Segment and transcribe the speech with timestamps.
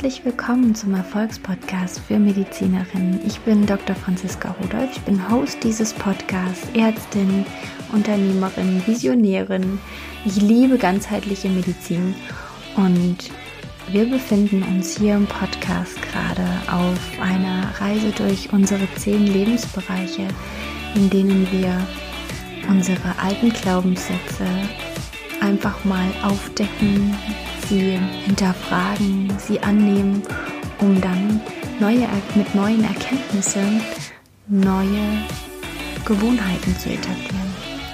[0.00, 3.18] Herzlich willkommen zum Erfolgspodcast für Medizinerinnen.
[3.26, 3.96] Ich bin Dr.
[3.96, 7.44] Franziska Rudolph, ich bin Host dieses Podcasts, Ärztin,
[7.92, 9.80] Unternehmerin, Visionärin.
[10.24, 12.14] Ich liebe ganzheitliche Medizin
[12.76, 13.16] und
[13.90, 20.28] wir befinden uns hier im Podcast gerade auf einer Reise durch unsere zehn Lebensbereiche,
[20.94, 21.76] in denen wir
[22.68, 24.46] unsere alten Glaubenssätze
[25.40, 27.16] einfach mal aufdecken,
[27.68, 30.22] sie hinterfragen, sie annehmen,
[30.80, 31.40] um dann
[31.80, 33.80] neue, mit neuen Erkenntnissen
[34.46, 35.24] neue
[36.04, 37.48] Gewohnheiten zu etablieren.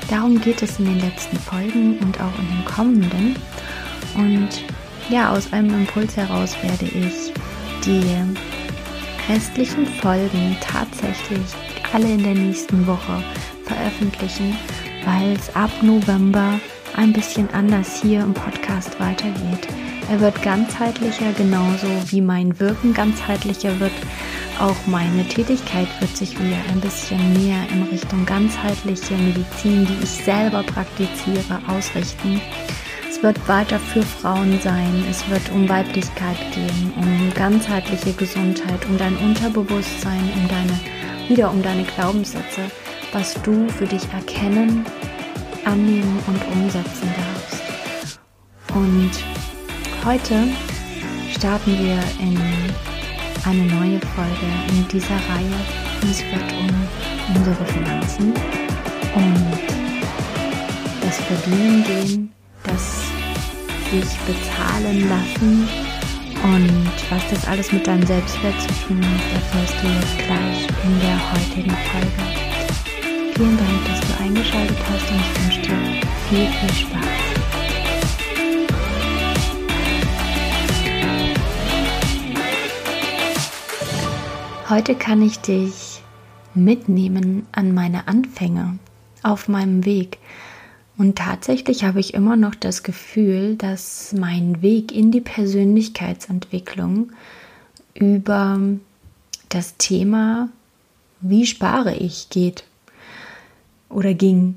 [0.08, 3.36] Darum geht es in den letzten Folgen und auch in den kommenden.
[4.14, 4.48] Und
[5.08, 7.32] ja, aus einem Impuls heraus werde ich
[7.84, 8.04] die
[9.28, 11.40] restlichen Folgen tatsächlich
[11.92, 13.22] alle in der nächsten Woche
[13.64, 14.56] veröffentlichen,
[15.04, 16.60] weil es ab November
[16.96, 19.68] ein bisschen anders hier im Podcast weitergeht.
[20.10, 23.92] Er wird ganzheitlicher, genauso wie mein Wirken ganzheitlicher wird.
[24.60, 30.10] Auch meine Tätigkeit wird sich wieder ein bisschen mehr in Richtung ganzheitliche Medizin, die ich
[30.10, 32.40] selber praktiziere, ausrichten.
[33.08, 38.98] Es wird weiter für Frauen sein, es wird um Weiblichkeit gehen, um ganzheitliche Gesundheit, um
[38.98, 40.78] dein Unterbewusstsein, um deine,
[41.28, 42.60] wieder um deine Glaubenssätze,
[43.12, 44.84] was du für dich erkennen
[45.66, 48.18] annehmen und umsetzen darfst.
[48.74, 49.10] Und
[50.04, 50.48] heute
[51.30, 52.38] starten wir in
[53.44, 55.54] eine neue Folge in dieser Reihe.
[56.02, 58.32] Es wird um unsere Finanzen
[59.14, 59.58] und
[61.00, 62.32] das Verdienen gehen,
[62.64, 63.04] das
[63.90, 65.68] sich bezahlen lassen
[66.44, 71.00] und was das alles mit deinem Selbstwert zu tun hat, erfährst du jetzt gleich in
[71.00, 72.43] der heutigen Folge.
[73.36, 75.76] Vielen Dank, dass du eingeschaltet hast und ich wünsche dir
[76.28, 77.04] viel, viel Spaß.
[84.70, 86.00] Heute kann ich dich
[86.54, 88.78] mitnehmen an meine Anfänge
[89.24, 90.18] auf meinem Weg.
[90.96, 97.10] Und tatsächlich habe ich immer noch das Gefühl, dass mein Weg in die Persönlichkeitsentwicklung
[97.94, 98.60] über
[99.48, 100.50] das Thema,
[101.20, 102.62] wie spare ich, geht
[103.94, 104.56] oder ging.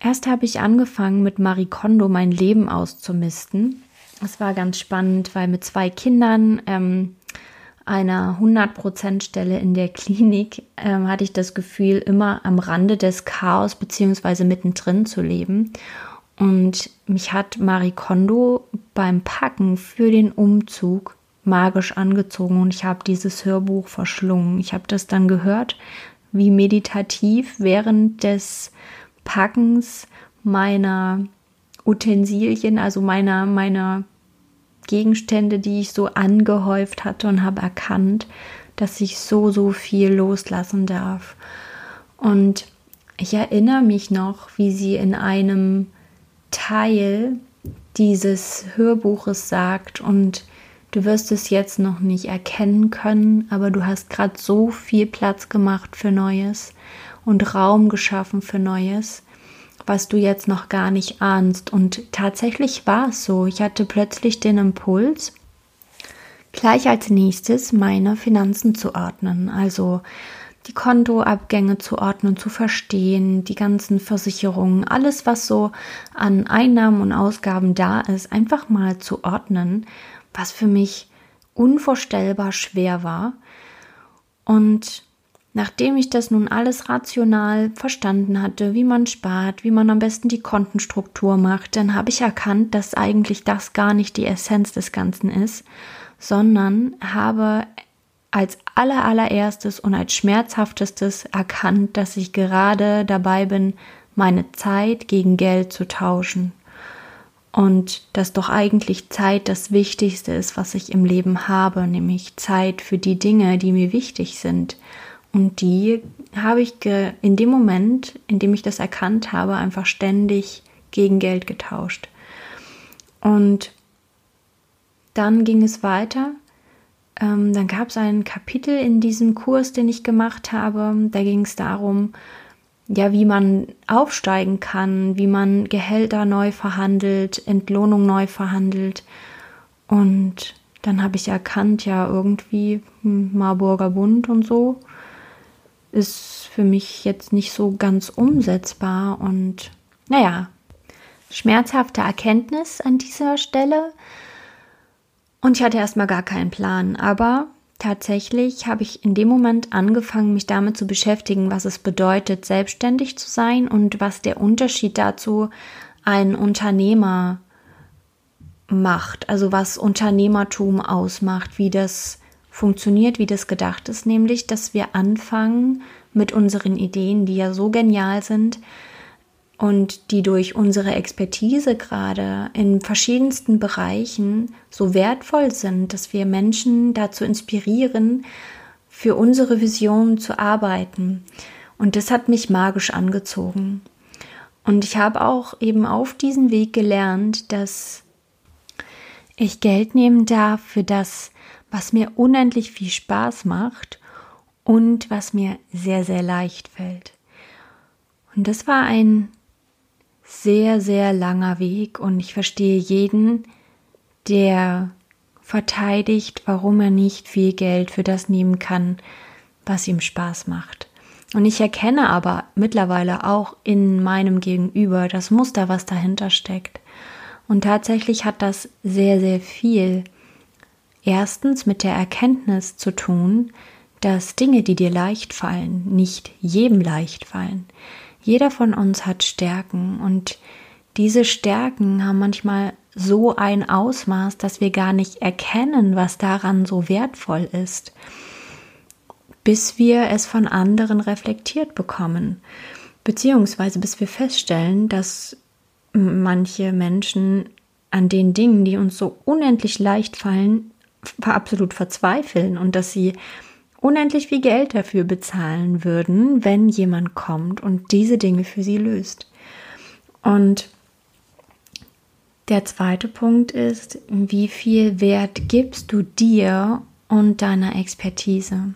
[0.00, 3.82] Erst habe ich angefangen, mit Marie Kondo mein Leben auszumisten.
[4.22, 7.16] Es war ganz spannend, weil mit zwei Kindern, ähm,
[7.86, 13.74] einer 100%-Stelle in der Klinik, ähm, hatte ich das Gefühl, immer am Rande des Chaos
[13.74, 14.44] bzw.
[14.44, 15.72] mittendrin zu leben.
[16.38, 23.04] Und mich hat Marie Kondo beim Packen für den Umzug magisch angezogen und ich habe
[23.04, 24.58] dieses Hörbuch verschlungen.
[24.58, 25.76] Ich habe das dann gehört,
[26.34, 28.72] wie meditativ während des
[29.22, 30.06] Packens
[30.42, 31.24] meiner
[31.86, 34.02] Utensilien, also meiner, meiner
[34.86, 38.26] Gegenstände, die ich so angehäuft hatte und habe erkannt,
[38.76, 41.36] dass ich so, so viel loslassen darf.
[42.16, 42.66] Und
[43.16, 45.86] ich erinnere mich noch, wie sie in einem
[46.50, 47.36] Teil
[47.96, 50.44] dieses Hörbuches sagt und
[50.94, 55.48] Du wirst es jetzt noch nicht erkennen können, aber du hast gerade so viel Platz
[55.48, 56.72] gemacht für Neues
[57.24, 59.24] und Raum geschaffen für Neues,
[59.86, 61.72] was du jetzt noch gar nicht ahnst.
[61.72, 63.46] Und tatsächlich war es so.
[63.46, 65.32] Ich hatte plötzlich den Impuls,
[66.52, 69.48] gleich als nächstes meine Finanzen zu ordnen.
[69.48, 70.00] Also
[70.68, 75.72] die Kontoabgänge zu ordnen, zu verstehen, die ganzen Versicherungen, alles, was so
[76.14, 79.86] an Einnahmen und Ausgaben da ist, einfach mal zu ordnen
[80.34, 81.08] was für mich
[81.54, 83.34] unvorstellbar schwer war.
[84.44, 85.04] Und
[85.54, 90.28] nachdem ich das nun alles rational verstanden hatte, wie man spart, wie man am besten
[90.28, 94.92] die Kontenstruktur macht, dann habe ich erkannt, dass eigentlich das gar nicht die Essenz des
[94.92, 95.64] Ganzen ist,
[96.18, 97.66] sondern habe
[98.32, 103.74] als allerallererstes und als schmerzhaftestes erkannt, dass ich gerade dabei bin,
[104.16, 106.52] meine Zeit gegen Geld zu tauschen
[107.54, 112.82] und dass doch eigentlich Zeit das Wichtigste ist, was ich im Leben habe, nämlich Zeit
[112.82, 114.76] für die Dinge, die mir wichtig sind.
[115.32, 116.02] Und die
[116.34, 121.46] habe ich in dem Moment, in dem ich das erkannt habe, einfach ständig gegen Geld
[121.46, 122.08] getauscht.
[123.20, 123.72] Und
[125.14, 126.32] dann ging es weiter.
[127.20, 130.92] Ähm, dann gab es ein Kapitel in diesem Kurs, den ich gemacht habe.
[131.12, 132.14] Da ging es darum,
[132.88, 139.04] ja, wie man aufsteigen kann, wie man Gehälter neu verhandelt, Entlohnung neu verhandelt.
[139.88, 144.80] Und dann habe ich erkannt, ja, irgendwie Marburger Bund und so
[145.94, 149.20] ist für mich jetzt nicht so ganz umsetzbar.
[149.20, 149.70] Und
[150.08, 150.48] naja,
[151.30, 153.92] schmerzhafte Erkenntnis an dieser Stelle.
[155.40, 157.46] Und ich hatte erstmal gar keinen Plan, aber
[157.84, 163.18] tatsächlich habe ich in dem Moment angefangen, mich damit zu beschäftigen, was es bedeutet, selbstständig
[163.18, 165.50] zu sein und was der Unterschied dazu
[166.02, 167.40] ein Unternehmer
[168.68, 172.20] macht, also was Unternehmertum ausmacht, wie das
[172.50, 175.82] funktioniert, wie das gedacht ist, nämlich, dass wir anfangen
[176.14, 178.60] mit unseren Ideen, die ja so genial sind
[179.58, 186.94] und die durch unsere Expertise gerade in verschiedensten Bereichen so wertvoll sind, dass wir Menschen
[186.94, 188.24] dazu inspirieren,
[188.88, 191.24] für unsere Vision zu arbeiten.
[191.78, 193.82] Und das hat mich magisch angezogen.
[194.64, 198.02] Und ich habe auch eben auf diesem Weg gelernt, dass
[199.36, 201.32] ich Geld nehmen darf für das,
[201.70, 204.00] was mir unendlich viel Spaß macht
[204.62, 207.12] und was mir sehr, sehr leicht fällt.
[208.36, 209.28] Und das war ein
[210.24, 213.44] sehr, sehr langer Weg und ich verstehe jeden,
[214.28, 214.90] der
[215.42, 218.96] verteidigt, warum er nicht viel Geld für das nehmen kann,
[219.66, 220.88] was ihm Spaß macht.
[221.34, 226.80] Und ich erkenne aber mittlerweile auch in meinem Gegenüber das Muster, was dahinter steckt.
[227.48, 230.04] Und tatsächlich hat das sehr, sehr viel
[231.04, 233.52] erstens mit der Erkenntnis zu tun,
[234.00, 237.66] dass Dinge, die dir leicht fallen, nicht jedem leicht fallen.
[238.24, 240.38] Jeder von uns hat Stärken und
[240.96, 246.88] diese Stärken haben manchmal so ein Ausmaß, dass wir gar nicht erkennen, was daran so
[246.88, 247.92] wertvoll ist,
[249.44, 252.40] bis wir es von anderen reflektiert bekommen,
[253.04, 255.36] beziehungsweise bis wir feststellen, dass
[255.92, 257.50] manche Menschen
[257.90, 260.70] an den Dingen, die uns so unendlich leicht fallen,
[261.20, 263.12] absolut verzweifeln und dass sie
[263.84, 269.30] unendlich viel Geld dafür bezahlen würden, wenn jemand kommt und diese Dinge für sie löst.
[270.22, 270.70] Und
[272.48, 278.72] der zweite Punkt ist, wie viel Wert gibst du dir und deiner Expertise?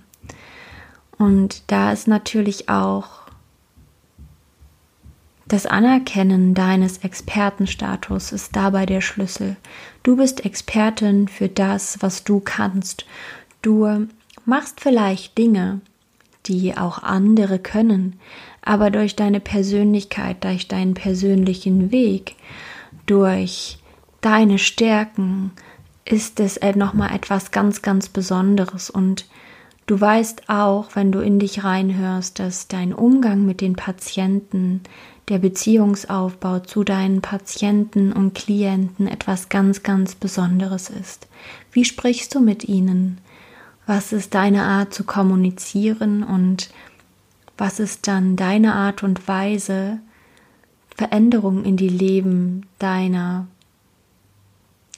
[1.17, 3.23] Und da ist natürlich auch
[5.47, 9.57] das Anerkennen deines Expertenstatus ist dabei der Schlüssel.
[10.03, 13.07] Du bist Expertin für das, was du kannst.
[13.63, 14.07] Du
[14.49, 15.81] machst vielleicht Dinge,
[16.47, 18.19] die auch andere können,
[18.63, 22.35] aber durch deine Persönlichkeit, durch deinen persönlichen Weg,
[23.07, 23.79] durch
[24.21, 25.53] deine Stärken
[26.05, 29.27] ist es nochmal etwas ganz, ganz Besonderes und
[29.89, 34.83] Du weißt auch, wenn du in dich reinhörst, dass dein Umgang mit den Patienten,
[35.31, 41.27] der Beziehungsaufbau zu deinen Patienten und Klienten etwas ganz, ganz Besonderes ist.
[41.73, 43.17] Wie sprichst du mit ihnen?
[43.89, 46.69] Was ist deine Art zu kommunizieren und
[47.57, 49.99] was ist dann deine Art und Weise,
[50.95, 53.47] Veränderungen in die Leben deiner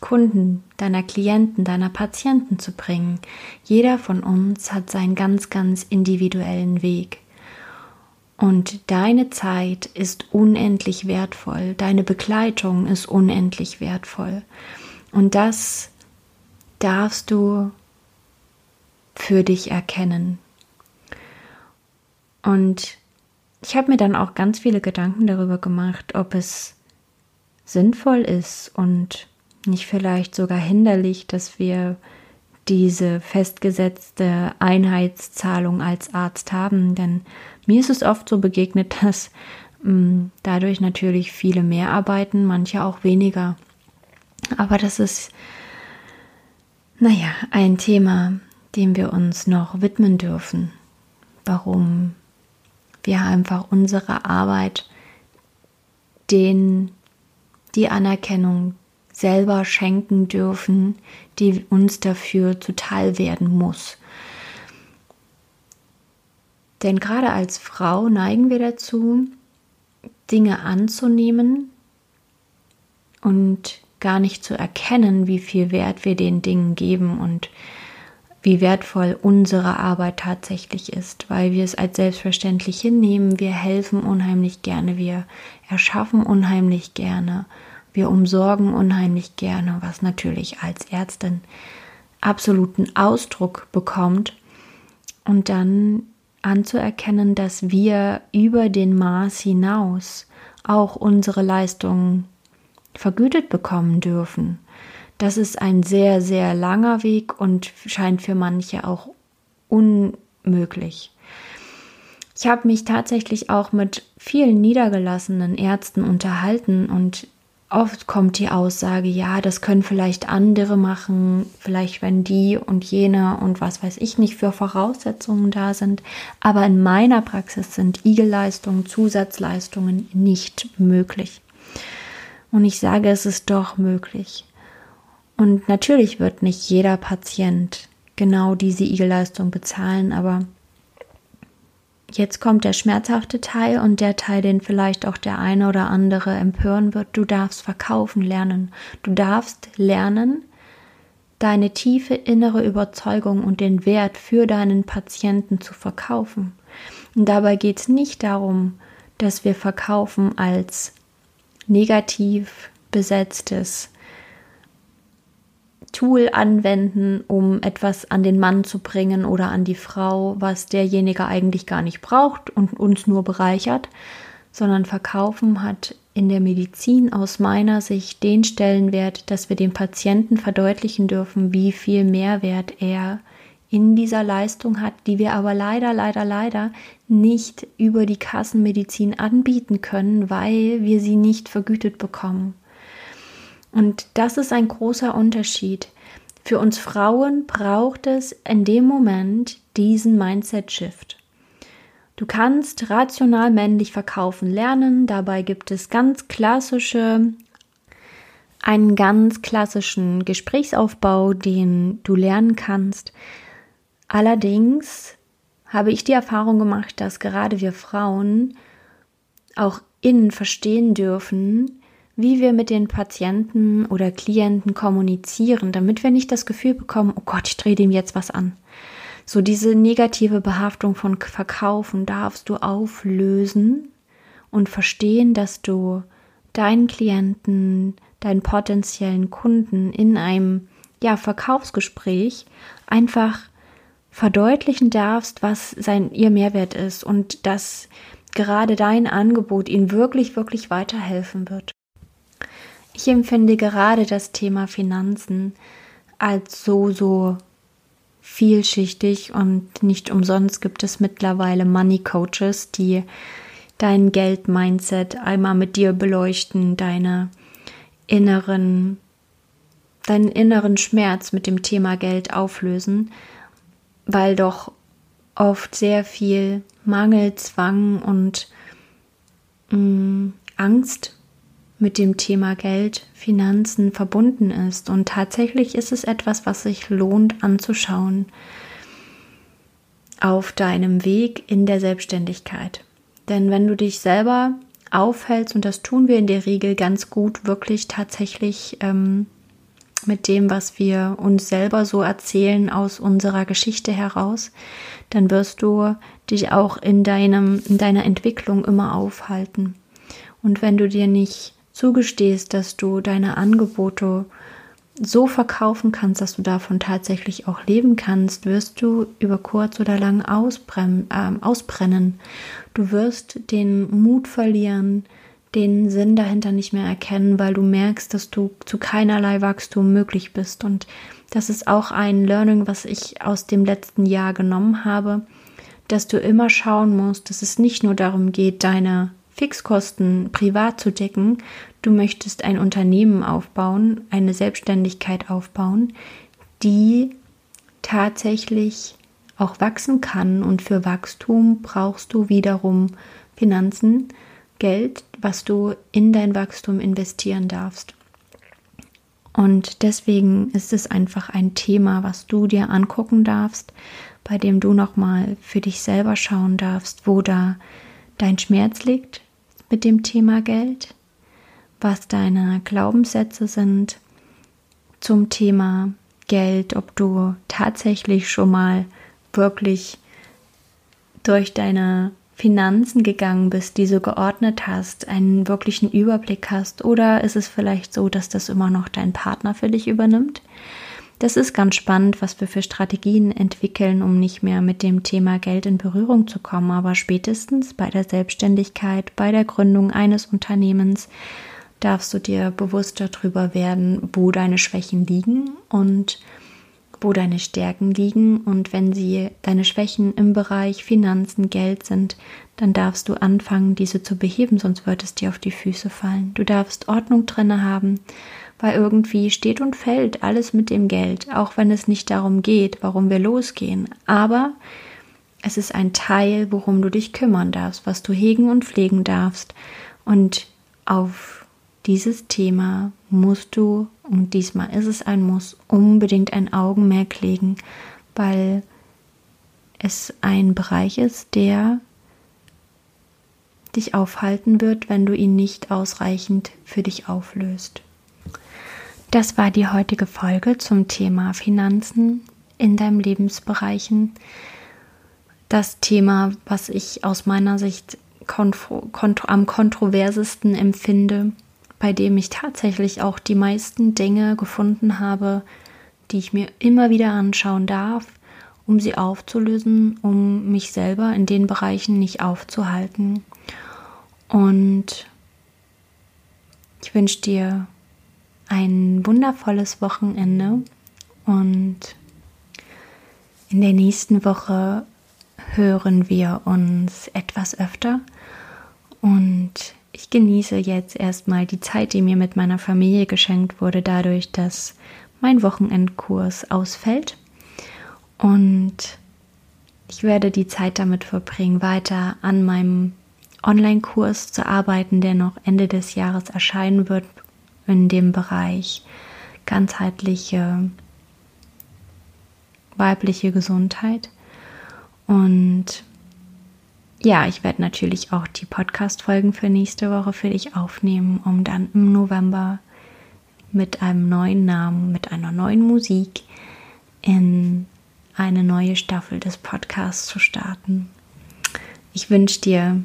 [0.01, 3.21] Kunden, deiner Klienten, deiner Patienten zu bringen.
[3.63, 7.21] Jeder von uns hat seinen ganz, ganz individuellen Weg.
[8.39, 14.43] Und deine Zeit ist unendlich wertvoll, deine Begleitung ist unendlich wertvoll.
[15.13, 15.91] Und das
[16.81, 17.71] darfst du
[19.21, 20.39] für dich erkennen.
[22.43, 22.97] Und
[23.63, 26.75] ich habe mir dann auch ganz viele Gedanken darüber gemacht, ob es
[27.65, 29.29] sinnvoll ist und
[29.67, 31.97] nicht vielleicht sogar hinderlich, dass wir
[32.69, 37.21] diese festgesetzte Einheitszahlung als Arzt haben, denn
[37.67, 39.31] mir ist es oft so begegnet, dass
[39.83, 43.57] mh, mm, dadurch natürlich viele mehr arbeiten, manche auch weniger.
[44.57, 45.31] Aber das ist,
[46.99, 48.41] naja, ein Thema,
[48.77, 50.73] dem wir uns noch widmen dürfen.
[51.45, 52.15] Warum
[53.03, 54.89] wir einfach unsere Arbeit
[56.31, 56.93] den
[57.75, 58.75] die Anerkennung
[59.13, 60.97] selber schenken dürfen,
[61.39, 63.97] die uns dafür zuteil werden muss.
[66.83, 69.27] Denn gerade als Frau neigen wir dazu,
[70.31, 71.71] Dinge anzunehmen
[73.21, 77.51] und gar nicht zu erkennen, wie viel Wert wir den Dingen geben und
[78.43, 83.39] wie wertvoll unsere Arbeit tatsächlich ist, weil wir es als selbstverständlich hinnehmen.
[83.39, 85.27] Wir helfen unheimlich gerne, wir
[85.69, 87.47] erschaffen unheimlich gerne
[87.93, 91.41] wir umsorgen unheimlich gerne, was natürlich als Ärztin
[92.21, 94.37] absoluten Ausdruck bekommt.
[95.25, 96.05] Und dann
[96.43, 100.27] anzuerkennen, dass wir über den Maß hinaus
[100.65, 102.27] auch unsere Leistungen
[102.95, 104.59] vergütet bekommen dürfen.
[105.21, 109.11] Das ist ein sehr, sehr langer Weg und scheint für manche auch
[109.69, 111.13] unmöglich.
[112.35, 117.29] Ich habe mich tatsächlich auch mit vielen niedergelassenen Ärzten unterhalten und
[117.73, 123.39] Oft kommt die Aussage, ja, das können vielleicht andere machen, vielleicht wenn die und jene
[123.41, 126.03] und was weiß ich nicht für Voraussetzungen da sind.
[126.41, 131.43] Aber in meiner Praxis sind Igelleistungen, Zusatzleistungen nicht möglich.
[132.51, 134.45] Und ich sage, es ist doch möglich.
[135.41, 140.41] Und natürlich wird nicht jeder Patient genau diese Igelleistung bezahlen, aber
[142.13, 146.35] Jetzt kommt der schmerzhafte Teil und der Teil, den vielleicht auch der eine oder andere
[146.35, 147.07] empören wird.
[147.13, 148.73] Du darfst verkaufen lernen.
[149.03, 150.43] Du darfst lernen,
[151.39, 156.53] deine tiefe innere Überzeugung und den Wert für deinen Patienten zu verkaufen.
[157.15, 158.79] Und dabei geht es nicht darum,
[159.17, 160.93] dass wir verkaufen als
[161.67, 163.89] negativ besetztes
[165.93, 171.27] Tool anwenden, um etwas an den Mann zu bringen oder an die Frau, was derjenige
[171.27, 173.89] eigentlich gar nicht braucht und uns nur bereichert,
[174.53, 180.37] sondern verkaufen hat in der Medizin aus meiner Sicht den Stellenwert, dass wir dem Patienten
[180.37, 183.21] verdeutlichen dürfen, wie viel Mehrwert er
[183.71, 186.73] in dieser Leistung hat, die wir aber leider, leider, leider
[187.07, 192.55] nicht über die Kassenmedizin anbieten können, weil wir sie nicht vergütet bekommen.
[193.73, 195.89] Und das ist ein großer Unterschied.
[196.45, 201.19] Für uns Frauen braucht es in dem Moment diesen Mindset-Shift.
[202.17, 205.07] Du kannst rational männlich verkaufen lernen.
[205.07, 207.33] Dabei gibt es ganz klassische,
[208.63, 213.13] einen ganz klassischen Gesprächsaufbau, den du lernen kannst.
[214.09, 215.15] Allerdings
[215.67, 218.57] habe ich die Erfahrung gemacht, dass gerade wir Frauen
[219.57, 221.80] auch innen verstehen dürfen,
[222.23, 227.23] wie wir mit den Patienten oder Klienten kommunizieren, damit wir nicht das Gefühl bekommen, oh
[227.25, 228.53] Gott, ich drehe dem jetzt was an.
[229.27, 233.89] So diese negative Behaftung von Verkaufen darfst du auflösen
[234.51, 236.03] und verstehen, dass du
[236.53, 240.69] deinen Klienten, deinen potenziellen Kunden in einem
[241.03, 242.47] ja, Verkaufsgespräch
[242.87, 243.41] einfach
[244.11, 247.89] verdeutlichen darfst, was sein ihr Mehrwert ist und dass
[248.35, 251.73] gerade dein Angebot ihnen wirklich, wirklich weiterhelfen wird.
[252.93, 255.55] Ich empfinde gerade das Thema Finanzen
[256.19, 257.39] als so, so
[258.21, 263.03] vielschichtig und nicht umsonst gibt es mittlerweile Money Coaches, die
[263.79, 267.31] dein Geld-Mindset einmal mit dir beleuchten, deine
[268.07, 268.99] inneren,
[270.07, 273.11] deinen inneren Schmerz mit dem Thema Geld auflösen,
[274.05, 274.73] weil doch
[275.35, 278.49] oft sehr viel Mangel, Zwang und
[279.71, 281.17] mh, mm, Angst
[281.81, 284.91] mit dem Thema Geld, Finanzen verbunden ist.
[284.91, 288.27] Und tatsächlich ist es etwas, was sich lohnt anzuschauen
[290.21, 292.85] auf deinem Weg in der Selbstständigkeit.
[293.29, 294.53] Denn wenn du dich selber
[294.91, 299.27] aufhältst, und das tun wir in der Regel ganz gut, wirklich tatsächlich ähm,
[300.07, 304.51] mit dem, was wir uns selber so erzählen aus unserer Geschichte heraus,
[305.11, 305.95] dann wirst du
[306.31, 309.75] dich auch in deinem, in deiner Entwicklung immer aufhalten.
[310.43, 314.27] Und wenn du dir nicht zugestehst, dass du deine Angebote
[315.01, 319.99] so verkaufen kannst, dass du davon tatsächlich auch leben kannst, wirst du über kurz oder
[319.99, 321.07] lang ausbrennen.
[321.09, 322.21] Äh, ausbrennen.
[322.75, 325.07] Du wirst den Mut verlieren,
[325.55, 330.35] den Sinn dahinter nicht mehr erkennen, weil du merkst, dass du zu keinerlei Wachstum möglich
[330.35, 330.65] bist.
[330.65, 330.87] Und
[331.31, 335.23] das ist auch ein Learning, was ich aus dem letzten Jahr genommen habe,
[335.89, 340.93] dass du immer schauen musst, dass es nicht nur darum geht, deine Fixkosten privat zu
[340.93, 341.39] decken,
[341.83, 345.95] du möchtest ein Unternehmen aufbauen, eine Selbstständigkeit aufbauen,
[346.63, 347.11] die
[347.83, 348.95] tatsächlich
[349.37, 350.43] auch wachsen kann.
[350.43, 352.89] Und für Wachstum brauchst du wiederum
[353.37, 354.09] Finanzen,
[354.59, 357.95] Geld, was du in dein Wachstum investieren darfst.
[359.33, 363.73] Und deswegen ist es einfach ein Thema, was du dir angucken darfst,
[364.23, 367.57] bei dem du nochmal für dich selber schauen darfst, wo da
[368.19, 369.23] dein Schmerz liegt,
[369.71, 370.95] mit dem Thema Geld,
[371.81, 373.99] was deine Glaubenssätze sind
[375.01, 375.93] zum Thema
[376.29, 378.85] Geld, ob du tatsächlich schon mal
[379.33, 379.99] wirklich
[381.23, 387.49] durch deine Finanzen gegangen bist, diese geordnet hast, einen wirklichen Überblick hast, oder ist es
[387.49, 390.41] vielleicht so, dass das immer noch dein Partner für dich übernimmt?
[391.19, 395.39] Das ist ganz spannend, was wir für Strategien entwickeln, um nicht mehr mit dem Thema
[395.39, 396.71] Geld in Berührung zu kommen.
[396.71, 401.11] Aber spätestens bei der Selbstständigkeit, bei der Gründung eines Unternehmens
[401.81, 406.21] darfst du dir bewusst darüber werden, wo deine Schwächen liegen und
[407.01, 412.17] wo deine Stärken liegen und wenn sie deine Schwächen im Bereich Finanzen, Geld sind,
[412.57, 416.33] dann darfst du anfangen, diese zu beheben, sonst wird es dir auf die Füße fallen.
[416.35, 418.01] Du darfst Ordnung drinne haben,
[418.59, 422.79] weil irgendwie steht und fällt alles mit dem Geld, auch wenn es nicht darum geht,
[422.83, 423.89] warum wir losgehen.
[424.05, 424.53] Aber
[425.43, 429.55] es ist ein Teil, worum du dich kümmern darfst, was du hegen und pflegen darfst.
[430.05, 430.47] Und
[430.85, 431.40] auf
[431.87, 437.57] dieses Thema musst du, und diesmal ist es ein Muss, unbedingt ein Augenmerk legen,
[438.15, 438.63] weil
[439.79, 441.81] es ein Bereich ist, der
[443.77, 447.83] dich aufhalten wird, wenn du ihn nicht ausreichend für dich auflöst.
[449.11, 452.23] Das war die heutige Folge zum Thema Finanzen
[452.59, 454.13] in deinem Lebensbereichen.
[455.49, 461.33] Das Thema, was ich aus meiner Sicht kontro kontro am kontroversesten empfinde,
[461.81, 465.43] bei dem ich tatsächlich auch die meisten Dinge gefunden habe,
[466.11, 468.07] die ich mir immer wieder anschauen darf,
[468.67, 473.25] um sie aufzulösen, um mich selber in den Bereichen nicht aufzuhalten.
[474.29, 475.07] Und
[476.83, 477.67] ich wünsche dir
[478.49, 480.59] ein wundervolles Wochenende
[481.25, 481.79] und
[483.49, 484.85] in der nächsten Woche
[485.55, 488.01] hören wir uns etwas öfter
[489.01, 494.31] und ich genieße jetzt erstmal die Zeit, die mir mit meiner Familie geschenkt wurde, dadurch,
[494.31, 494.75] dass
[495.21, 497.17] mein Wochenendkurs ausfällt
[498.19, 498.99] und
[499.89, 502.93] ich werde die Zeit damit verbringen, weiter an meinem
[503.43, 507.05] Online-Kurs zu arbeiten, der noch Ende des Jahres erscheinen wird
[507.67, 508.83] in dem Bereich
[509.47, 510.71] ganzheitliche
[512.77, 514.11] weibliche Gesundheit.
[515.07, 515.83] Und
[517.03, 521.69] ja, ich werde natürlich auch die Podcast-Folgen für nächste Woche für dich aufnehmen, um dann
[521.75, 522.59] im November
[523.53, 526.23] mit einem neuen Namen, mit einer neuen Musik
[527.03, 527.67] in
[528.17, 530.91] eine neue Staffel des Podcasts zu starten.
[531.93, 532.83] Ich wünsche dir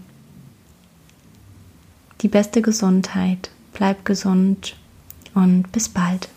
[2.21, 4.75] die beste Gesundheit bleib gesund
[5.36, 6.30] und bis bald.